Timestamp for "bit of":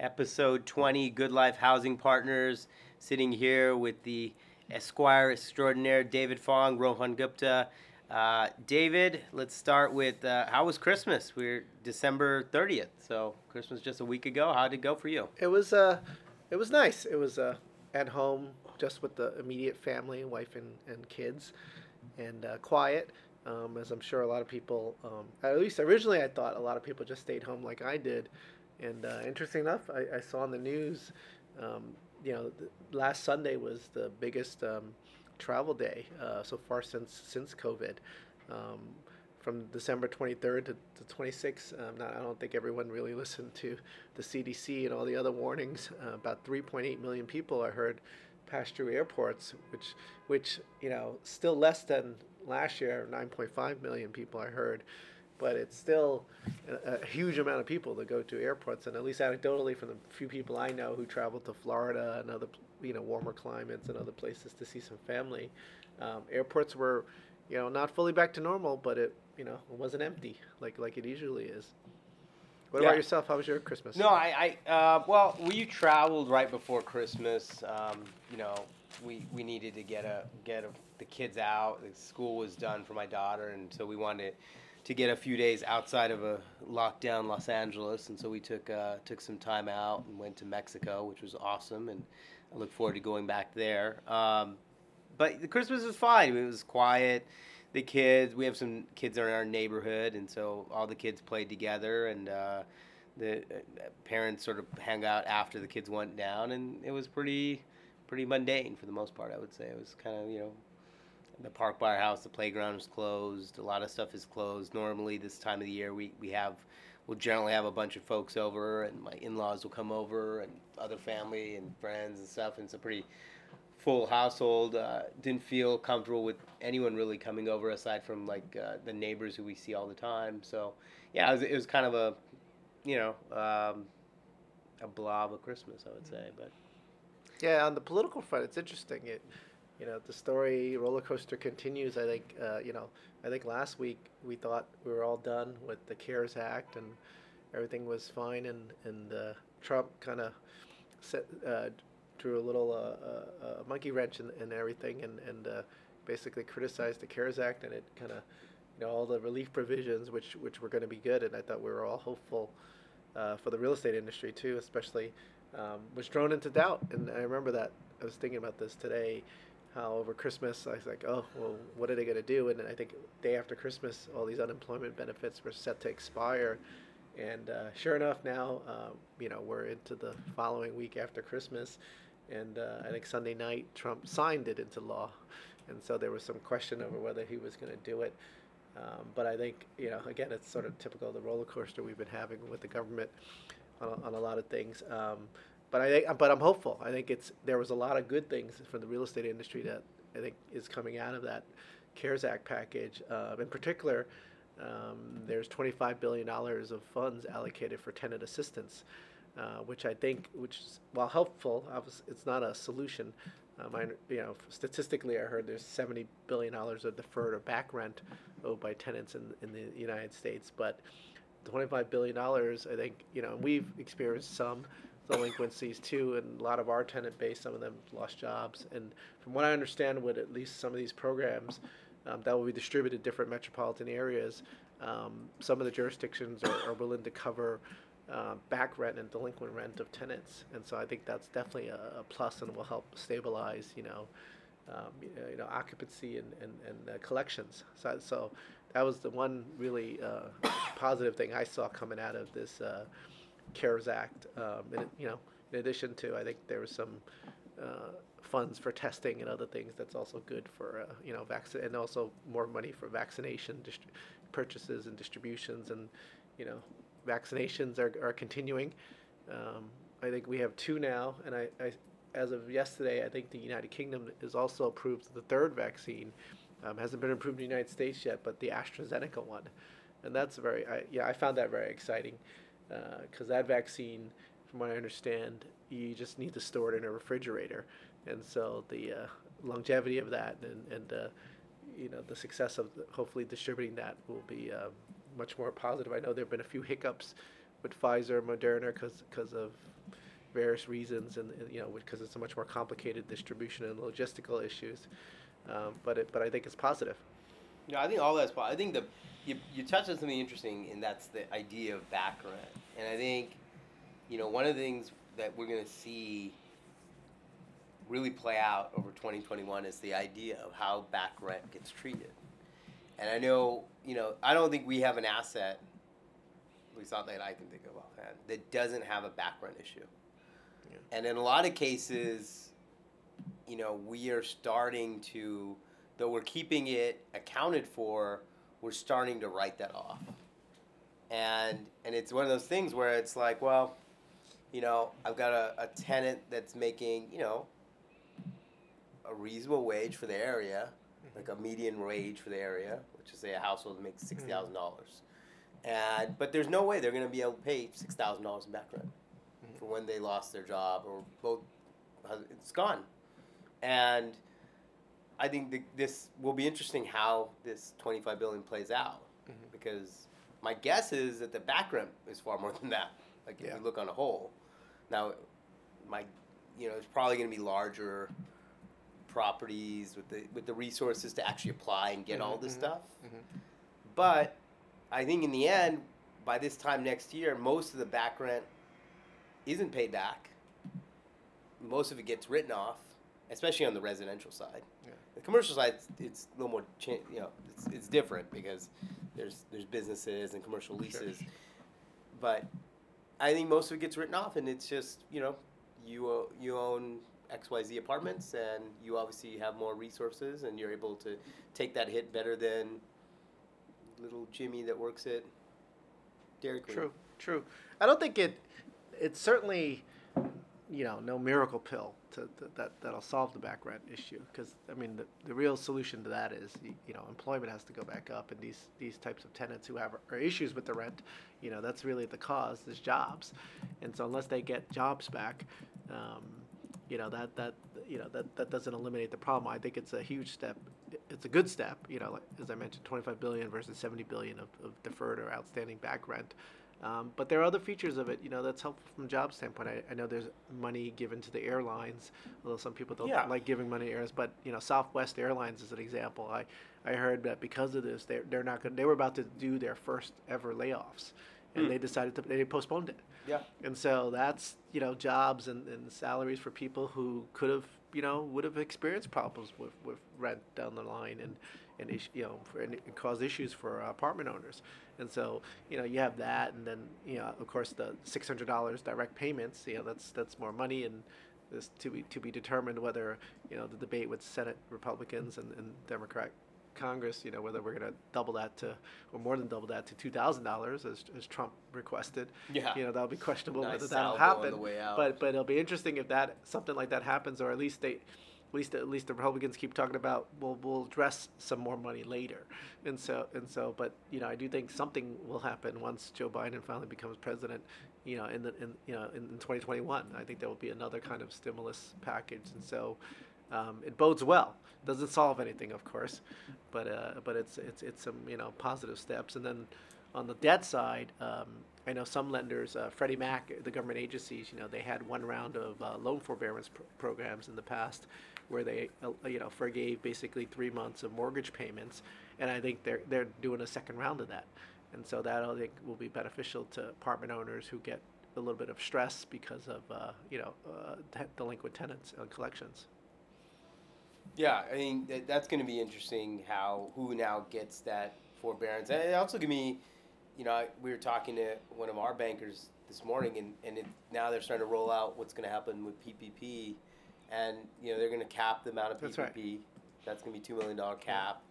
538.54-538.80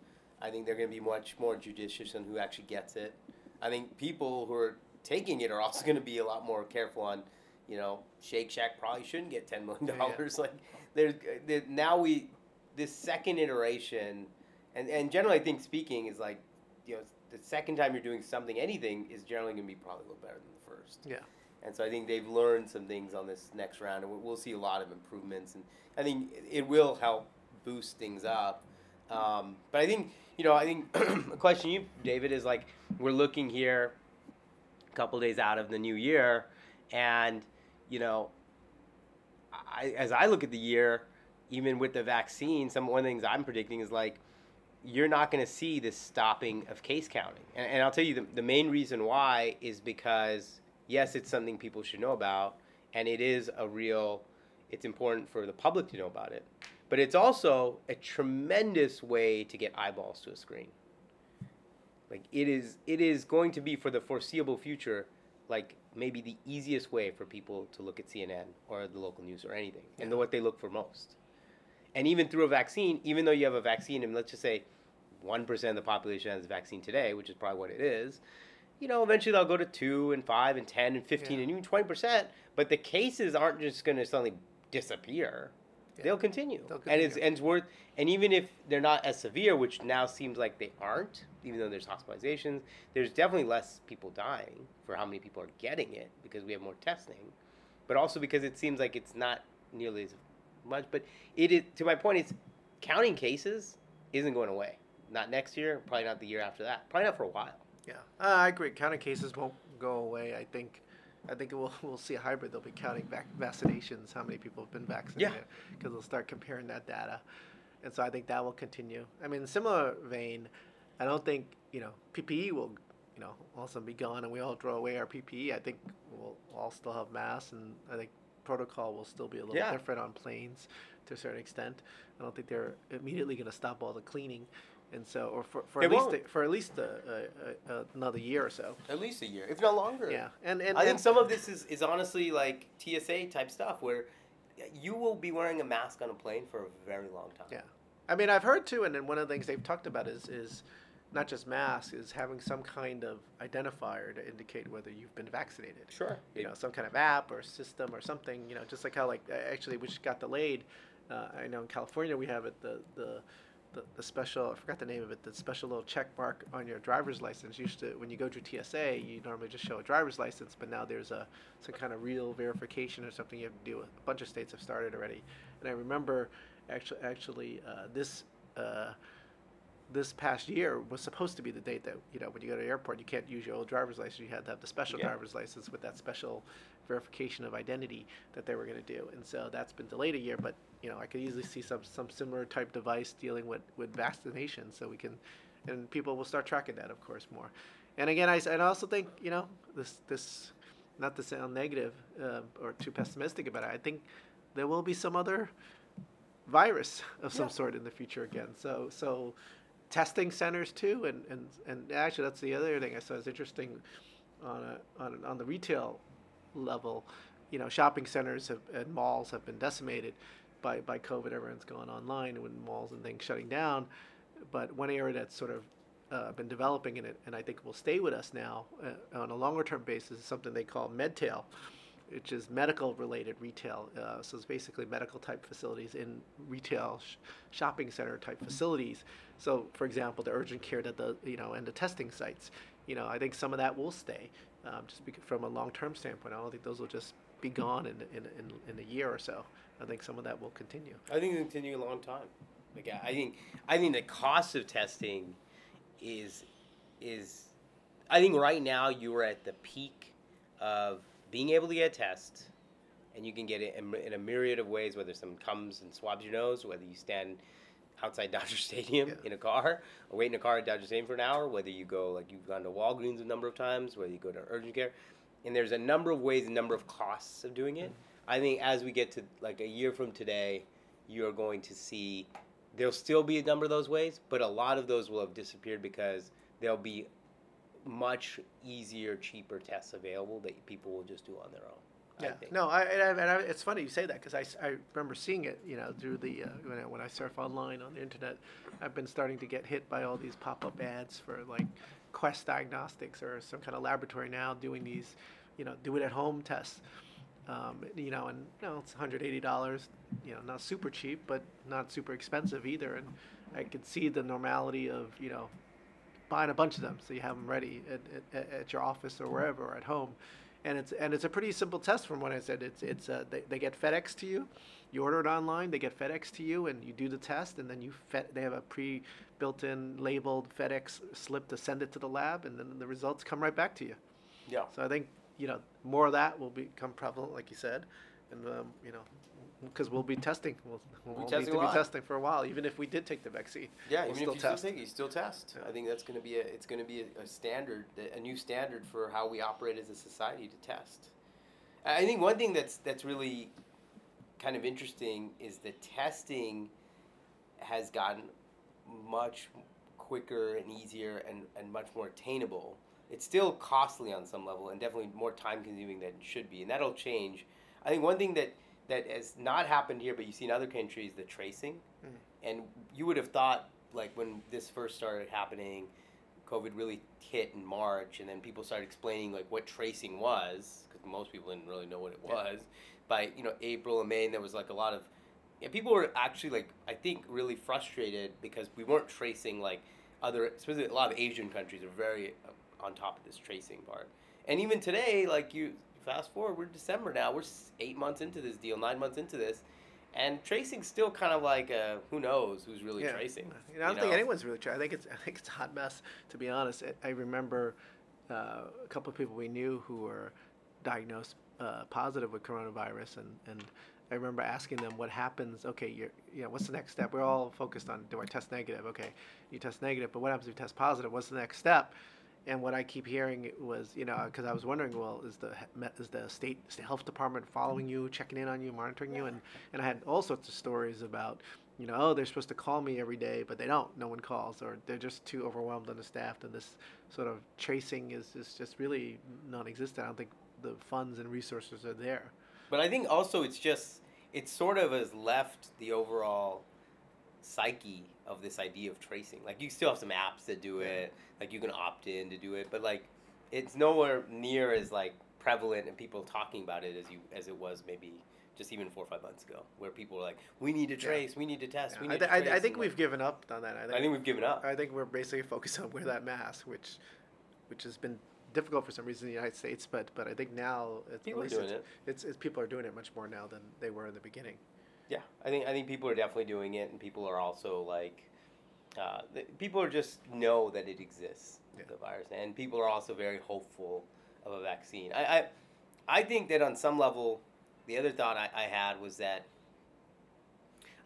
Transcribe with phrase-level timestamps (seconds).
[0.41, 3.13] I think they're going to be much more judicious on who actually gets it.
[3.61, 6.63] I think people who are taking it are also going to be a lot more
[6.63, 7.23] careful on,
[7.67, 10.37] you know, Shake Shack probably shouldn't get ten million dollars.
[10.37, 10.53] Like
[10.95, 12.27] there's there, now we
[12.75, 14.25] this second iteration,
[14.75, 16.39] and and generally I think speaking is like,
[16.87, 20.05] you know, the second time you're doing something, anything is generally going to be probably
[20.05, 20.99] a little better than the first.
[21.05, 21.17] Yeah.
[21.63, 24.53] And so I think they've learned some things on this next round, and we'll- see
[24.53, 25.55] a lot of improvements.
[25.55, 25.63] And
[25.97, 27.27] I think it will help
[27.65, 28.63] boost things up.
[29.09, 30.85] Um, but I think you know, I think
[31.33, 32.65] a question you, David, is like
[32.97, 33.91] we're looking here
[34.89, 36.45] a couple days out of the new year,
[36.93, 37.41] and
[37.89, 38.29] you know,
[39.51, 41.01] I, as I look at the year,
[41.49, 44.15] even with the vaccine, some one of the things I'm predicting is like
[44.85, 47.43] you're not going to see this stopping of case counting.
[47.55, 51.57] And, and I'll tell you the, the main reason why is because yes, it's something
[51.57, 52.57] people should know about,
[52.93, 54.23] and it is a real.
[54.71, 56.45] It's important for the public to know about it,
[56.89, 60.67] but it's also a tremendous way to get eyeballs to a screen.
[62.11, 65.05] Like it is, it is going to be for the foreseeable future,
[65.47, 69.45] like maybe the easiest way for people to look at CNN or the local news
[69.45, 71.15] or anything, and what they look for most.
[71.95, 74.63] And even through a vaccine, even though you have a vaccine, and let's just say
[75.21, 78.21] one percent of the population has a vaccine today, which is probably what it is,
[78.79, 81.43] you know, eventually they'll go to two and five and ten and fifteen Yeah.
[81.43, 82.27] and even twenty percent.
[82.55, 84.33] But the cases aren't just going to suddenly
[84.71, 85.51] disappear;
[85.97, 86.03] Yeah.
[86.05, 86.61] they'll continue.
[86.67, 87.63] They'll And it's and it's worth.
[87.97, 91.69] And even if they're not as severe, which now seems like they aren't, even though
[91.69, 92.61] there's hospitalizations,
[92.93, 96.61] there's definitely less people dying for how many people are getting it because we have
[96.61, 97.31] more testing,
[97.87, 99.41] but also because it seems like it's not
[99.73, 100.15] nearly as
[100.65, 100.85] much.
[100.91, 101.03] But
[101.35, 102.19] it is to my point.
[102.19, 102.33] It's
[102.81, 103.77] counting cases
[104.13, 104.77] isn't going away.
[105.11, 105.81] Not next year.
[105.87, 106.87] Probably not the year after that.
[106.89, 107.49] Probably not for a while.
[107.89, 108.69] Yeah, uh, I agree.
[108.71, 110.35] Counting cases won't go away.
[110.35, 110.81] I think,
[111.29, 112.51] I think we'll we'll see a hybrid.
[112.51, 115.43] They'll be counting vac- vaccinations, how many people have been vaccinated,
[115.77, 117.19] because they'll start comparing that data,
[117.83, 119.05] and so I think that will continue.
[119.23, 120.47] I mean, similar vein,
[120.99, 122.71] I don't think you know PPE will,
[123.15, 125.53] you know, also be gone, and we all throw away our PPE.
[125.55, 125.77] I think
[126.11, 128.09] we'll all still have masks, and I think
[128.43, 129.71] protocol will still be a little Yeah.
[129.71, 130.67] different on planes
[131.07, 131.81] to a certain extent.
[132.19, 134.45] I don't think they're immediately going to stop all the cleaning.
[134.91, 136.15] And so, or for, for at least won't.
[136.25, 137.27] a, for at least a,
[137.69, 138.75] a, a, another year or so.
[138.89, 140.09] At least a year, if not longer.
[140.11, 143.81] Yeah, and and, I think some of this is, is honestly like TSA type stuff
[143.81, 144.05] where
[144.73, 147.47] you will be wearing a mask on a plane for a very long time.
[147.51, 147.61] Yeah.
[148.07, 150.27] I mean, I've heard too, and then one of the things they've talked about is
[150.27, 150.63] is
[151.11, 155.85] not just masks, is having some kind of identifier to indicate whether you've been vaccinated.
[155.89, 156.17] Sure.
[156.35, 158.47] You know, some kind of app or system or something.
[158.49, 160.63] You know, just like how like uh, actually which got delayed.
[161.09, 163.21] Uh, I know in California we have it the the.
[163.73, 166.65] The, the special, I forgot the name of it, the special little check mark on
[166.65, 167.59] your driver's license.
[167.59, 170.71] Used to, when you go through TSA, you normally just show a driver's license, but
[170.71, 171.27] now there's a
[171.61, 173.81] some kind of real verification or something you have to do.
[173.81, 175.21] A bunch of states have started already.
[175.61, 176.29] And I remember
[176.69, 178.23] actually, actually uh, this
[178.57, 178.93] uh,
[179.93, 182.55] this past year was supposed to be the date that you know when you go
[182.55, 184.67] to the airport you can't use your old driver's license you had to have the
[184.67, 185.07] special Yeah.
[185.07, 186.43] driver's license with that special
[186.87, 190.19] verification of identity that they were going to do and so that's been delayed a
[190.19, 193.61] year but you know i could easily see some some similar type device dealing with
[193.77, 195.17] with vaccination so we can
[195.67, 197.51] and people will start tracking that of course more
[197.97, 200.51] and again i, I also think you know this this
[200.99, 204.01] not to sound negative uh, or too pessimistic about it i think
[204.55, 205.49] there will be some other
[206.47, 207.51] virus of some Yeah.
[207.51, 209.33] sort in the future again so so
[209.89, 213.81] testing centers too, and, and, and actually that's the other thing I saw is interesting
[214.45, 215.99] on a, on on the retail
[216.53, 217.05] level.
[217.49, 220.13] You know, shopping centers have, and malls have been decimated
[220.61, 221.31] by, by COVID.
[221.33, 223.85] Everyone's gone online when malls and things shutting down.
[224.51, 225.63] But one area that's sort of
[226.11, 229.29] uh, been developing in it, and I think will stay with us now uh, on
[229.31, 231.43] a longer term basis, is something they call MedTail,
[232.11, 233.89] which is medical related retail.
[233.99, 237.15] Uh, so it's basically medical type facilities in retail sh-
[237.51, 239.03] shopping center type facilities.
[239.37, 242.51] So, for example, the urgent care that the you know and the testing sites.
[242.87, 244.31] You know, I think some of that will stay,
[244.65, 246.33] um, just from a long term standpoint.
[246.33, 249.19] I don't think those will just be gone in, in, in, in a year or
[249.19, 249.45] so.
[249.81, 250.95] I think some of that will continue.
[251.11, 252.27] I think it'll continue a long time.
[252.75, 255.33] Like I think I think the cost of testing
[256.01, 256.43] is
[257.01, 257.43] is
[258.09, 260.13] I think right now you are at the peak
[260.59, 260.99] of
[261.31, 262.43] being able to get a test
[263.15, 265.93] and you can get it in, in a myriad of ways whether someone comes and
[265.93, 267.37] swabs your nose whether you stand
[268.03, 269.15] outside Dodger Stadium Yeah.
[269.25, 271.69] in a car or wait in a car at Dodger Stadium for an hour whether
[271.69, 274.39] you go like you've gone to Walgreens a number of times whether you go to
[274.49, 274.91] urgent care
[275.45, 277.91] and there's a number of ways a number of costs of doing it
[278.29, 280.63] I think as we get to like a year from today
[281.09, 282.27] you're going to see
[282.77, 285.33] there'll still be a number of those ways, but a lot of those will have
[285.33, 286.31] disappeared because
[286.61, 287.07] there'll be
[287.85, 291.79] much easier, cheaper tests available that people will just do on their own.
[292.19, 292.33] I Yeah.
[292.33, 292.51] think.
[292.51, 295.15] No, I, and I, and I, it's funny you say that because I, I remember
[295.15, 298.01] seeing it, you know, through the, uh, when, I, when I surf online on the
[298.01, 298.37] internet,
[298.81, 301.65] I've been starting to get hit by all these pop up ads for like
[302.11, 305.15] Quest Diagnostics or some kind of laboratory now doing these,
[305.57, 306.81] you know, do it at home tests.
[307.49, 309.87] Um, you know, and you know, it's $180,
[310.23, 312.95] you know, not super cheap, but not super expensive either.
[312.95, 313.07] And
[313.55, 315.49] I could see the normality of, you know,
[316.29, 317.99] buying a bunch of them so you have them ready at,
[318.33, 320.09] at, at your office or wherever or at home
[320.63, 323.23] and it's and it's a pretty simple test from what i said it's it's uh,
[323.29, 324.47] they, they get fedex to you
[324.91, 327.69] you order it online they get fedex to you and you do the test and
[327.69, 329.01] then you fed, they have a pre
[329.39, 333.23] built in labeled fedex slip to send it to the lab and then the results
[333.23, 333.95] come right back to you
[334.49, 334.63] Yeah.
[334.75, 335.07] So I think
[335.39, 337.85] you know more of that will become prevalent, like you said,
[338.31, 339.01] and um, you know.
[339.61, 342.21] Because we'll be testing, we'll, we'll We'll be need testing to be testing for a
[342.21, 343.67] while, even if we did take the vaccine.
[343.89, 344.57] Yeah, we'll even still if you test.
[344.59, 345.57] still take it, you still test.
[345.57, 345.67] Yeah.
[345.67, 347.83] I think that's going to be a it's going to be a, a standard,
[348.15, 351.07] a new standard for how we operate as a society to test.
[351.85, 353.49] I I think one thing that's that's really
[354.41, 356.69] kind of interesting is the testing
[357.57, 358.23] has gotten
[359.09, 359.49] much
[359.97, 362.77] quicker and easier and, and much more attainable.
[363.09, 366.61] It's still costly on some level and definitely more time consuming than it should be,
[366.61, 367.45] and that'll change.
[367.83, 368.53] I think one thing that
[368.87, 372.17] that has not happened here, but you see in other countries, the tracing, Mhm.
[372.43, 375.87] and you would have thought like when this first started happening,
[376.45, 381.05] COVID really hit in March, and then people started explaining like what tracing was, because
[381.05, 382.33] most people didn't really know what it Yeah.
[382.33, 382.61] was.
[383.07, 385.03] By you know April and May, and there was like a lot of
[385.61, 389.81] yeah, people were actually like I think really frustrated because we weren't tracing like
[390.21, 392.33] other, especially a lot of Asian countries are very
[392.79, 394.07] on top of this tracing part.
[394.47, 395.73] And even today, like you
[396.05, 397.31] fast forward, we're December now.
[397.31, 397.43] We're
[397.79, 399.63] eight months into this deal, nine months into this,
[400.13, 403.11] and tracing's still kind of like uh who knows who's really yeah.
[403.11, 403.51] tracing.
[403.75, 404.13] I don't think know?
[404.13, 404.77] anyone's really trying.
[404.77, 406.01] I think it's I think it's a hot mess.
[406.29, 407.75] To be honest, I, I remember
[408.29, 410.33] uh, a couple of people we knew who were
[410.83, 413.63] diagnosed uh, positive with coronavirus, and and
[414.11, 415.65] I remember asking them what happens.
[415.65, 417.13] Okay, you're you know what's the next step?
[417.13, 418.85] We're all focused on do I test negative?
[418.87, 419.09] Okay,
[419.51, 421.11] you test negative, but what happens if you test positive?
[421.11, 421.93] What's the next step?
[422.47, 425.51] And what I keep hearing was, you know, because I was wondering, well, is the
[425.99, 429.39] is the state, health department following you, checking in on you, monitoring you, and
[429.73, 431.41] and I had all sorts of stories about
[431.79, 433.95] you know, oh, they're supposed to call me every day, but they don't.
[433.97, 436.75] No one calls, or they're just too overwhelmed, understaffed, and this
[437.07, 439.17] sort of tracing is, is just really
[439.49, 440.03] non-existent.
[440.03, 440.31] I don't think
[440.61, 442.31] the funds and resources are there.
[442.69, 444.01] But I think also it's just
[444.33, 446.63] it sort of has left the overall
[447.41, 449.39] psyche of this idea of tracing.
[449.45, 452.37] Like you still have some apps that do it, like you can opt in to
[452.37, 453.05] do it, but like
[453.51, 457.55] it's nowhere near as like prevalent and people talking about it as you as it
[457.57, 458.13] was maybe
[458.57, 460.99] just even four or five months ago, where people were like, "We need to Yeah.
[460.99, 462.91] trace, we need to test, we I, need th- to I, trace." I think we've
[462.91, 463.77] like, given up on that.
[463.77, 464.65] I think, I think we've given up.
[464.65, 466.97] I think we're basically focused on wear that mask, which,
[467.69, 468.19] which has been
[468.53, 469.87] difficult for some reason in the United States.
[469.89, 471.85] But but I think now it's, People at least it's, it.
[472.05, 474.55] It's, it's people are doing it much more now than they were in the beginning.
[475.09, 478.23] Yeah, I think I think people are definitely doing it, and people are also like,
[478.97, 481.85] uh, th- people are just know that it exists, Yeah.
[481.87, 484.03] the virus, and people are also very hopeful
[484.45, 485.11] of a vaccine.
[485.13, 485.45] I, I,
[486.07, 487.41] I think that on some level,
[487.87, 489.45] the other thought I, I had was that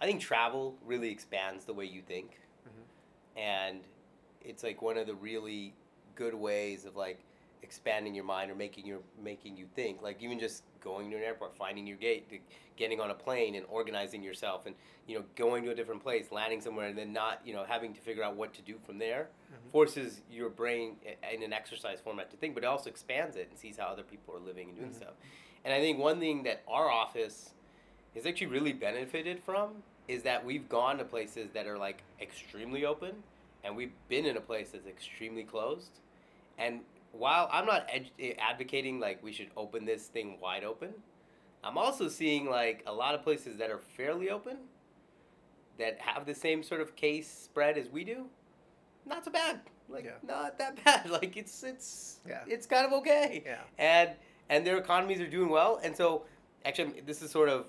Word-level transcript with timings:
I 0.01 0.05
think 0.05 0.19
travel 0.21 0.75
really 0.85 1.09
expands 1.09 1.65
the 1.65 1.73
way 1.73 1.85
you 1.85 2.01
think, 2.01 2.39
Mhm. 2.67 3.39
and 3.39 3.79
it's 4.43 4.63
like 4.63 4.81
one 4.81 4.97
of 4.97 5.07
the 5.07 5.15
really 5.15 5.73
good 6.15 6.33
ways 6.35 6.83
of 6.85 6.95
like 6.97 7.19
expanding 7.61 8.13
your 8.13 8.25
mind 8.25 8.51
or 8.51 8.55
making 8.55 8.85
your 8.85 8.99
making 9.23 9.55
you 9.55 9.65
think 9.75 10.01
like 10.01 10.21
even 10.21 10.37
just 10.37 10.63
going 10.83 11.09
to 11.09 11.15
an 11.17 11.23
airport 11.23 11.55
finding 11.55 11.87
your 11.87 11.97
gate 11.97 12.29
to 12.29 12.37
getting 12.75 12.99
on 12.99 13.09
a 13.09 13.13
plane 13.13 13.55
and 13.55 13.65
organizing 13.69 14.21
yourself 14.21 14.65
and 14.65 14.75
you 15.07 15.17
know 15.17 15.23
going 15.35 15.63
to 15.63 15.71
a 15.71 15.75
different 15.75 16.01
place 16.03 16.31
landing 16.31 16.59
somewhere 16.61 16.87
and 16.87 16.97
then 16.97 17.13
not 17.13 17.39
you 17.45 17.53
know 17.53 17.63
having 17.67 17.93
to 17.93 18.01
figure 18.01 18.23
out 18.23 18.35
what 18.35 18.53
to 18.53 18.61
do 18.61 18.75
from 18.85 18.97
there 18.97 19.27
Mhm. 19.51 19.71
forces 19.71 20.21
your 20.29 20.49
brain 20.49 20.97
in 21.31 21.43
an 21.43 21.53
exercise 21.53 21.99
format 22.01 22.29
to 22.31 22.37
think 22.37 22.53
but 22.55 22.63
it 22.63 22.67
also 22.67 22.89
expands 22.89 23.35
it 23.35 23.47
and 23.49 23.57
sees 23.57 23.77
how 23.77 23.85
other 23.87 24.03
people 24.03 24.35
are 24.35 24.39
living 24.39 24.69
and 24.69 24.77
doing 24.77 24.89
Mhm. 24.91 24.95
stuff 24.95 25.13
and 25.63 25.73
i 25.73 25.79
think 25.79 25.97
one 25.99 26.19
thing 26.19 26.43
that 26.43 26.61
our 26.67 26.89
office 26.89 27.53
has 28.15 28.25
actually 28.25 28.47
really 28.47 28.73
benefited 28.73 29.41
from 29.43 29.83
is 30.07 30.23
that 30.23 30.43
we've 30.43 30.67
gone 30.67 30.97
to 30.97 31.05
places 31.05 31.51
that 31.51 31.65
are 31.65 31.77
like 31.77 32.03
extremely 32.19 32.83
open 32.85 33.23
and 33.63 33.75
we've 33.75 33.93
been 34.09 34.25
in 34.25 34.35
a 34.35 34.41
place 34.41 34.71
that's 34.71 34.87
extremely 34.87 35.43
closed 35.43 35.99
and 36.57 36.81
while 37.13 37.47
i'm 37.51 37.65
not 37.65 37.87
advocating 38.39 38.99
like 38.99 39.23
we 39.23 39.31
should 39.31 39.49
open 39.55 39.85
this 39.85 40.07
thing 40.07 40.37
wide 40.41 40.63
open 40.63 40.89
i'm 41.63 41.77
also 41.77 42.09
seeing 42.09 42.49
like 42.49 42.83
a 42.87 42.91
lot 42.93 43.13
of 43.15 43.21
places 43.23 43.57
that 43.57 43.69
are 43.69 43.77
fairly 43.77 44.29
open 44.29 44.57
that 45.77 45.97
have 45.99 46.25
the 46.25 46.33
same 46.35 46.61
sort 46.63 46.81
of 46.81 46.95
case 46.95 47.29
spread 47.29 47.77
as 47.77 47.87
we 47.89 48.03
do 48.03 48.25
not 49.05 49.23
so 49.23 49.31
bad 49.31 49.59
like 49.89 50.05
Yeah. 50.05 50.11
not 50.23 50.57
that 50.57 50.83
bad 50.83 51.09
like 51.09 51.37
it's 51.37 51.63
it's 51.63 52.19
Yeah. 52.27 52.41
it's 52.47 52.65
kind 52.65 52.85
of 52.85 52.93
okay 52.93 53.43
Yeah. 53.45 53.61
and 53.77 54.09
and 54.49 54.65
their 54.65 54.77
economies 54.77 55.21
are 55.21 55.27
doing 55.29 55.49
well 55.49 55.79
and 55.83 55.95
so 55.95 56.25
actually 56.65 57.01
this 57.05 57.21
is 57.21 57.29
sort 57.31 57.47
of 57.49 57.65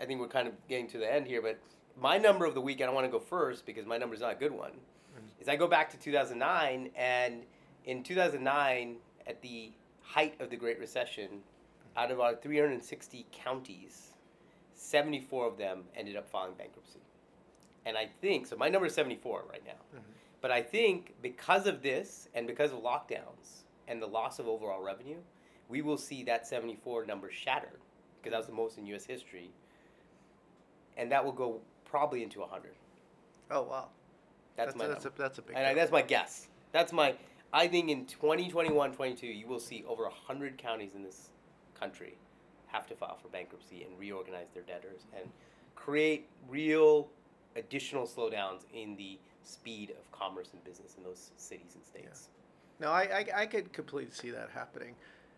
i 0.00 0.04
think 0.04 0.20
we're 0.20 0.26
kind 0.28 0.48
of 0.48 0.54
getting 0.68 0.88
to 0.88 0.98
the 0.98 1.10
end 1.12 1.26
here 1.28 1.40
but 1.42 1.58
my 2.00 2.18
number 2.18 2.44
of 2.44 2.54
the 2.54 2.60
week 2.60 2.80
i 2.82 2.86
don't 2.86 2.94
want 2.94 3.06
to 3.06 3.10
go 3.10 3.20
first 3.20 3.66
because 3.66 3.86
my 3.86 3.96
number 3.98 4.14
is 4.16 4.20
not 4.20 4.32
a 4.32 4.36
good 4.38 4.52
one 4.52 4.72
Mhm. 4.72 5.40
is 5.40 5.48
i 5.48 5.54
go 5.56 5.68
back 5.68 5.90
to 5.90 5.96
2009 5.98 6.90
and 6.96 7.42
in 7.90 8.02
2009 8.04 8.96
at 9.26 9.42
the 9.42 9.72
height 10.02 10.40
of 10.40 10.48
the 10.50 10.56
great 10.56 10.78
recession 10.78 11.28
out 11.96 12.10
of 12.12 12.20
our 12.20 12.34
360 12.36 13.26
counties 13.32 14.14
74 14.74 15.46
of 15.48 15.58
them 15.58 15.82
ended 15.96 16.16
up 16.16 16.28
filing 16.30 16.54
bankruptcy 16.56 17.00
and 17.84 17.96
i 17.98 18.06
think 18.20 18.46
so 18.46 18.56
my 18.56 18.68
number 18.68 18.86
is 18.86 18.94
74 18.94 19.44
right 19.50 19.64
now 19.66 19.72
Mhm. 19.94 20.02
but 20.40 20.50
I 20.52 20.62
think 20.62 21.14
because 21.20 21.66
of 21.66 21.82
this 21.82 22.28
and 22.34 22.46
because 22.46 22.72
of 22.72 22.78
lockdowns 22.78 23.64
and 23.88 24.00
the 24.00 24.06
loss 24.06 24.38
of 24.38 24.46
overall 24.48 24.80
revenue, 24.80 25.18
we 25.68 25.82
will 25.82 25.98
see 25.98 26.22
that 26.24 26.46
74 26.46 27.04
number 27.06 27.28
shattered 27.30 27.80
because 28.16 28.30
that 28.32 28.38
was 28.38 28.46
the 28.46 28.52
most 28.62 28.78
in 28.78 28.86
U.S. 28.86 29.04
history, 29.04 29.50
and 30.96 31.10
that 31.12 31.22
will 31.24 31.32
go 31.44 31.60
probably 31.84 32.22
into 32.22 32.40
100. 32.40 32.72
Oh 33.50 33.62
wow. 33.62 33.88
That's, 34.56 34.74
my 34.76 34.86
that's 34.86 35.04
a, 35.04 35.12
that's 35.16 35.38
a 35.38 35.42
big. 35.42 35.56
and 35.56 35.66
I, 35.66 35.74
that's 35.74 35.92
my 35.92 36.02
guess. 36.02 36.48
That's 36.72 36.92
my. 36.92 37.14
I 37.52 37.66
think 37.66 37.90
in 37.90 38.06
2021, 38.06 38.92
22, 38.92 39.26
you 39.26 39.46
will 39.46 39.58
see 39.58 39.84
over 39.88 40.04
100 40.04 40.56
counties 40.56 40.94
in 40.94 41.02
this 41.02 41.30
country 41.78 42.16
have 42.68 42.86
to 42.86 42.94
file 42.94 43.18
for 43.20 43.28
bankruptcy 43.28 43.82
and 43.82 43.98
reorganize 43.98 44.46
their 44.54 44.62
debtors 44.62 45.00
and 45.16 45.28
create 45.74 46.28
real 46.48 47.08
additional 47.56 48.06
slowdowns 48.06 48.60
in 48.72 48.94
the 48.96 49.18
speed 49.42 49.90
of 49.90 50.10
commerce 50.12 50.50
and 50.52 50.62
business 50.62 50.94
in 50.96 51.02
those 51.02 51.30
cities 51.36 51.74
and 51.74 51.84
states. 51.84 52.28
No, 52.78 52.90
I, 52.90 53.02
I, 53.02 53.40
I 53.42 53.46
could 53.46 53.72
completely 53.72 54.12
see 54.12 54.30
that 54.30 54.50
happening. 54.54 54.94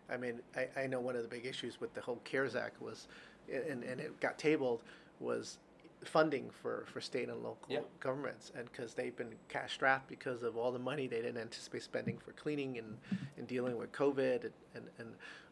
I 0.09 0.17
mean, 0.17 0.39
I, 0.55 0.81
I 0.81 0.87
know 0.87 0.99
one 0.99 1.15
of 1.15 1.23
the 1.23 1.27
big 1.27 1.45
issues 1.45 1.79
with 1.81 1.93
the 1.93 2.01
whole 2.01 2.21
CARES 2.23 2.55
Act 2.55 2.81
was, 2.81 3.07
and, 3.51 3.83
and 3.83 3.99
it 3.99 4.19
got 4.19 4.37
tabled, 4.37 4.81
was 5.19 5.57
funding 6.07 6.49
for, 6.61 6.85
for 6.91 7.01
state 7.01 7.29
and 7.29 7.43
local 7.43 7.67
Yeah. 7.69 7.79
governments. 7.99 8.51
And 8.55 8.65
because 8.71 8.93
they've 8.93 9.15
been 9.15 9.33
cash 9.49 9.73
strapped 9.73 10.07
because 10.07 10.43
of 10.43 10.57
all 10.57 10.71
the 10.71 10.79
money 10.79 11.07
they 11.07 11.17
didn't 11.21 11.37
anticipate 11.37 11.83
spending 11.83 12.17
for 12.17 12.31
cleaning 12.33 12.77
and, 12.77 12.97
and 13.37 13.47
dealing 13.47 13.77
with 13.77 13.91
COVID 13.91 14.43
and, 14.43 14.53
and, 14.75 14.85
and 14.99 15.09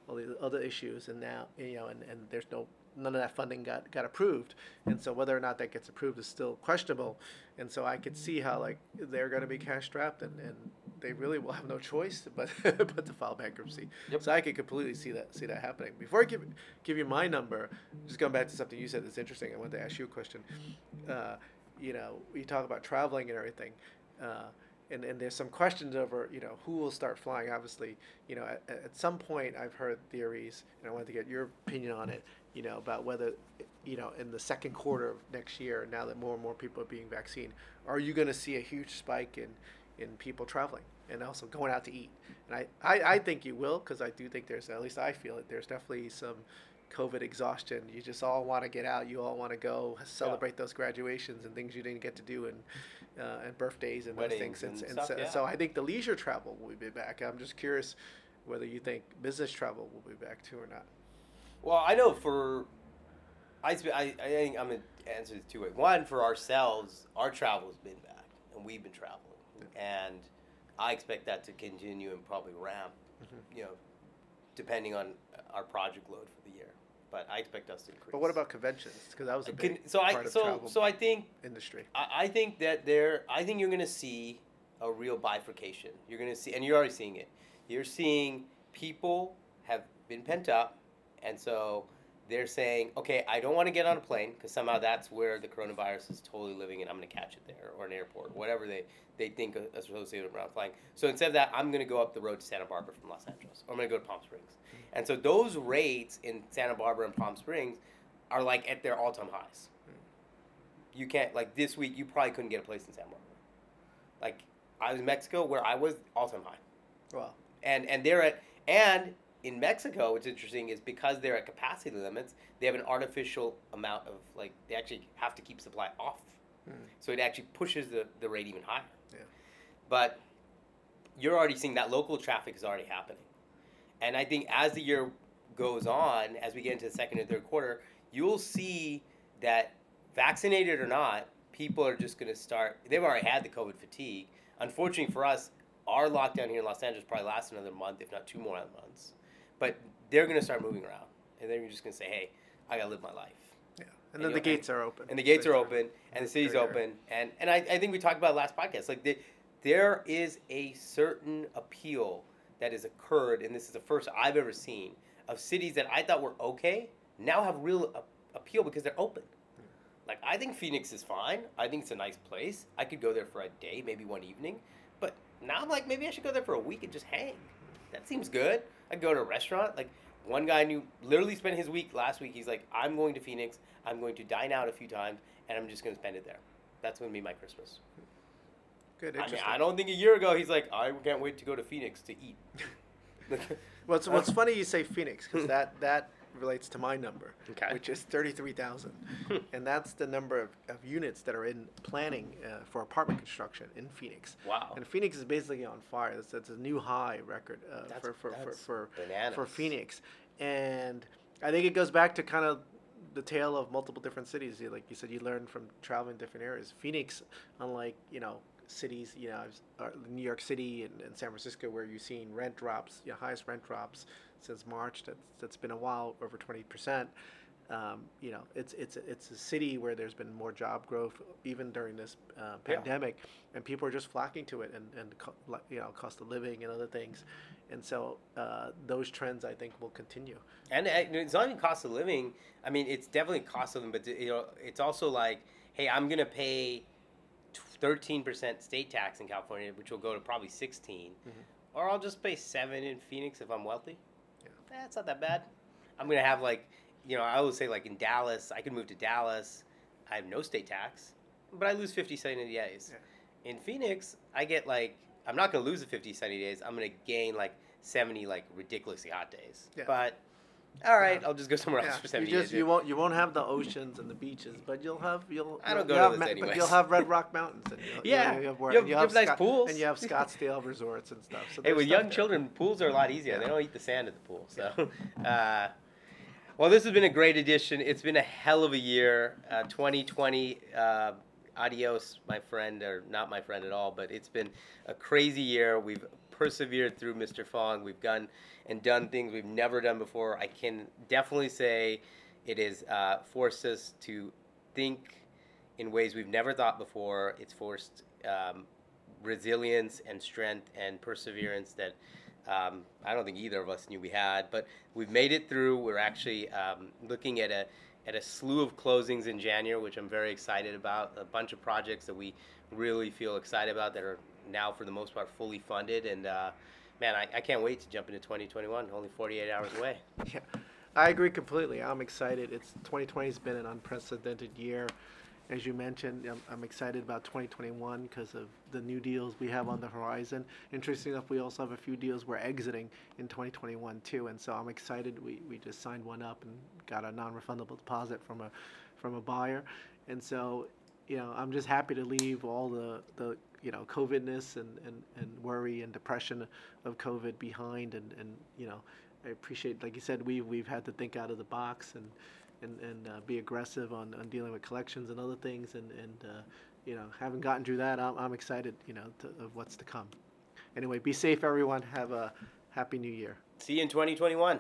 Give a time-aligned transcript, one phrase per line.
[0.08, 1.08] all these other issues.
[1.08, 4.56] And now, you know, and, and there's no, none of that funding got, got approved.
[4.86, 7.20] And so whether or not that gets approved is still questionable.
[7.58, 10.56] And so I could see how like they're going to be cash strapped and, and
[11.02, 13.90] they really will have no choice but but to file bankruptcy.
[14.12, 14.24] Yep.
[14.24, 15.94] So I could completely see that see that happening.
[16.00, 16.46] Before I give
[16.84, 17.70] give you my number,
[18.08, 19.52] just going back to something you said that's interesting.
[19.54, 20.42] I wanted to ask you a question.
[21.10, 21.36] Uh,
[21.80, 23.72] you know, you talk about traveling and everything.
[24.22, 24.44] Uh,
[24.92, 27.96] and, and there's some questions over you know who will start flying obviously
[28.28, 31.50] you know at, at some point i've heard theories and i wanted to get your
[31.66, 33.32] opinion on it you know about whether
[33.86, 36.84] you know in the second quarter of next year now that more and more people
[36.84, 37.54] are being vaccinated
[37.88, 39.48] are you going to see a huge spike in
[39.98, 42.10] in people traveling and also going out to eat
[42.48, 45.12] and i i, I think you will because i do think there's at least i
[45.12, 46.36] feel it there's definitely some
[46.94, 50.58] covid exhaustion you just all want to get out you all want to go celebrate
[50.58, 52.58] those graduations and things you didn't get to do and
[53.20, 54.64] uh, and birthdays and those things.
[54.64, 55.30] And, and and stuff, so, yeah.
[55.30, 57.22] so I think the leisure travel will be back.
[57.22, 57.96] I'm just curious
[58.46, 60.86] whether you think business travel will be back too or not.
[61.62, 62.66] Well, I know for
[63.64, 64.80] I, I, I think I'm gonna
[65.16, 65.74] answer this two ways.
[65.76, 69.20] One, for ourselves, our travel has been back, and we've been traveling,
[69.76, 70.16] and
[70.82, 72.94] I expect that to continue and probably ramp.
[73.24, 73.56] Mhm.
[73.58, 73.70] You know,
[74.56, 75.14] depending on
[75.54, 76.72] our project load for the year,
[77.12, 78.12] but I expect us to increase.
[78.12, 78.96] But what about conventions?
[79.12, 81.26] Because that was a Con- big so I part of so travel so I think
[81.44, 81.86] industry.
[81.94, 84.40] I, I think that there I think you're gonna see
[84.82, 85.92] a real bifurcation.
[86.10, 87.28] You're gonna see and you're already seeing it.
[87.68, 90.80] You're seeing people have been pent up
[91.22, 91.86] and so
[92.30, 95.40] they're saying, okay, I don't want to get on a plane because somehow that's where
[95.40, 98.36] the coronavirus is totally living and I'm going to catch it there or an airport,
[98.36, 98.84] whatever they,
[99.18, 100.72] they think is associated with around flying.
[100.96, 103.10] So instead of that, I'm going to go up the road to Santa Barbara from
[103.10, 104.58] Los Angeles or I'm going to go to Palm Springs.
[104.94, 107.78] And so those rates in Santa Barbara and Palm Springs
[108.30, 109.68] are like at their all time highs.
[110.94, 113.22] You can't, like this week, you probably couldn't get a place in Santa Barbara.
[114.22, 114.40] Like
[114.80, 116.56] I was in Mexico where I was all time high
[117.14, 121.96] Well, and and they're at and in Mexico, what's interesting is because they're at capacity
[121.96, 126.20] limits, they have an artificial amount of like they actually have to keep supply off,
[126.68, 126.76] Hmm.
[127.00, 128.84] so it actually pushes the, the rate even higher.
[129.12, 129.18] Yeah.
[129.90, 130.20] But
[131.20, 133.24] you're already seeing that local traffic is already happening,
[134.02, 135.10] and I think as the year
[135.56, 139.02] goes on, as we get into the second and third quarter, you'll see
[139.42, 139.74] that
[140.16, 142.78] vaccinated or not, people are just going to start.
[142.90, 144.28] They've already had the COVID fatigue.
[144.60, 145.50] Unfortunately for us,
[145.88, 149.14] our lockdown here in Los Angeles probably lasts another month, if not two more months.
[149.62, 149.78] But
[150.10, 151.06] they're going to start moving around,
[151.40, 152.30] and they're just going to say, "Hey,
[152.70, 153.32] I got to live my life."
[153.78, 153.86] yeah.
[154.14, 155.06] And And then the gates are open.
[155.08, 158.00] And the gates are open, and the city's open, and and I, I think we
[158.00, 158.90] talked about last podcast.
[158.90, 159.18] Like the,
[159.62, 162.24] there is a certain appeal
[162.60, 164.94] that has occurred, and this is the first I've ever seen
[165.30, 169.24] of cities that I thought were okay now have real a- appeal because they're open.
[170.08, 171.42] Like I think Phoenix is fine.
[171.60, 172.66] I think it's a nice place.
[172.80, 174.60] I could go there for a day, maybe one evening.
[175.00, 177.36] But now I'm like, maybe I should go there for a week and just hang.
[177.92, 178.64] That seems good.
[178.92, 179.76] I go to a restaurant.
[179.78, 179.90] Like
[180.26, 182.34] one guy knew literally spent his week last week.
[182.34, 183.60] He's like, I'm going to Phoenix.
[183.86, 186.26] I'm going to dine out a few times, and I'm just going to spend it
[186.26, 186.38] there.
[186.82, 187.80] That's going to be my Christmas.
[189.00, 189.18] Good.
[189.18, 191.56] I mean, I don't think a year ago he's like, I can't wait to go
[191.56, 192.38] to Phoenix to eat.
[193.86, 197.68] What's What's funny you say Phoenix because that that relates to my number, Okay.
[197.74, 198.92] which is thirty three thousand,
[199.54, 203.68] and that's the number of, of units that are in planning uh, for apartment construction
[203.76, 204.38] in Phoenix.
[204.48, 204.74] wow.
[204.76, 206.16] And Phoenix is basically on fire.
[206.16, 209.36] That's, that's a new high record uh, That's- for, for, for, that's for, bananas.
[209.36, 210.02] for Phoenix.
[210.40, 211.06] And
[211.44, 212.60] I think it goes back to kind of
[213.14, 214.62] the tale of multiple different cities.
[214.72, 216.74] Like you said, you learn from traveling different areas.
[216.80, 217.22] Phoenix,
[217.60, 219.44] unlike, you know, cities, you know,
[219.80, 223.18] uh, New York City and, and San Francisco, where you've seen rent drops, you know,
[223.20, 224.06] highest rent drops
[224.42, 225.04] since March.
[225.04, 227.08] That's, that's been a while, over 20%.
[227.70, 231.14] Um, you know, it's it's it's a city where there's been more job growth
[231.46, 232.56] even during this uh, Yeah.
[232.76, 233.16] pandemic,
[233.56, 235.34] and people are just flocking to it, and and co-
[235.70, 237.24] you know, cost of living and other things,
[237.70, 240.38] and so uh, those trends I think will continue.
[240.70, 242.34] And it's not even cost of living.
[242.66, 245.40] I mean, it's definitely cost of living, but you know, it's also like,
[245.72, 246.84] hey, I'm gonna pay
[247.80, 251.32] thirteen percent state tax in California, which will go to probably 16 Mhm.
[251.74, 253.98] or I'll just pay seven in Phoenix if I'm wealthy.
[254.72, 254.78] Yeah.
[254.80, 255.44] Eh, it's not that bad.
[256.00, 256.68] I'm gonna have like,
[257.08, 259.64] you know, I always say like in Dallas, I could move to Dallas.
[260.12, 261.12] I have no state tax,
[261.54, 262.92] but I lose fifty sunny days.
[263.46, 266.62] In Phoenix, I get like, I'm not gonna lose the fifty sunny days.
[266.66, 269.70] I'm gonna gain like seventy like ridiculously hot days.
[269.76, 269.86] Yeah.
[269.88, 270.18] But
[270.86, 271.28] all right, Yeah.
[271.28, 272.58] I'll just go somewhere else Yeah, for you seventy just days.
[272.58, 275.62] you won't you won't have the oceans and the beaches, but you'll have you'll.
[275.64, 277.64] I don't you'll go to have those ma- but you'll have Red Rock Mountains.
[277.72, 279.70] And you'll, Yeah, you have, where- you have- you have nice Scott- pools.
[279.70, 281.42] and you have Scottsdale resorts and stuff.
[281.54, 282.16] So Hey, there's with stuff young there.
[282.16, 283.38] children, pools are a lot easier.
[283.40, 284.46] They don't eat the sand at the pool.
[284.48, 284.90] So,
[285.26, 285.68] uh,
[286.58, 287.80] well, this has been a great edition.
[287.82, 289.38] It's been a hell of a year.
[289.50, 291.12] Uh, 2020, uh,
[291.58, 294.50] adios, my friend, or not my friend at all, but it's been
[294.88, 295.80] a crazy year.
[295.80, 296.04] We've
[296.42, 297.46] persevered through Mr.
[297.46, 297.84] Fong.
[297.84, 298.28] We've done
[298.66, 300.40] and done things we've never done before.
[300.40, 302.02] I can definitely say
[302.48, 304.32] it has uh, forced us to
[304.74, 305.18] think
[305.78, 307.36] in ways we've never thought before.
[307.40, 308.64] It's forced um,
[309.22, 311.94] resilience and strength and perseverance that
[312.48, 314.50] um, I don't think either of us knew we had.
[314.50, 315.78] But we've made it through.
[315.78, 317.68] We're actually um, looking at a
[318.08, 321.12] at a slew of closings in January, which I'm very excited about.
[321.22, 322.34] A bunch of projects that we
[322.72, 324.18] really feel excited about that are
[324.50, 326.06] now, for the most part, fully funded.
[326.06, 326.52] And uh,
[327.00, 328.88] man, I, I can't wait to jump into 2021.
[328.94, 329.98] Only 48 hours away.
[330.34, 330.40] Yeah,
[330.96, 331.82] I agree completely.
[331.82, 332.52] I'm excited.
[332.52, 334.88] It's 2020 has been an unprecedented year.
[335.50, 339.68] As you mentioned, I'm, I'm excited about 2021 because of the new deals we have
[339.68, 340.46] on the horizon.
[340.72, 344.54] Interesting enough, we also have a few deals we're exiting in 2021 too, and so
[344.54, 345.24] I'm excited.
[345.24, 346.54] We, we just signed one up and
[346.88, 348.50] got a non-refundable deposit from a
[349.02, 349.64] from a buyer,
[350.08, 350.68] and so
[351.08, 355.02] you know I'm just happy to leave all the the you know COVIDness and, and,
[355.18, 356.48] and worry and depression
[356.86, 358.82] of COVID behind, and, and you know
[359.26, 362.10] I appreciate, like you said, we we've had to think out of the box and
[362.62, 366.26] and, and uh, be aggressive on, on dealing with collections and other things, and and
[366.26, 366.42] uh,
[366.86, 369.84] you know having gotten through that, I'm, I'm excited, you know, to, of what's to
[369.84, 370.08] come.
[370.78, 371.82] Anyway, be safe, everyone.
[371.94, 372.32] Have a
[372.72, 373.38] happy new year.
[373.58, 374.60] See you in 2021.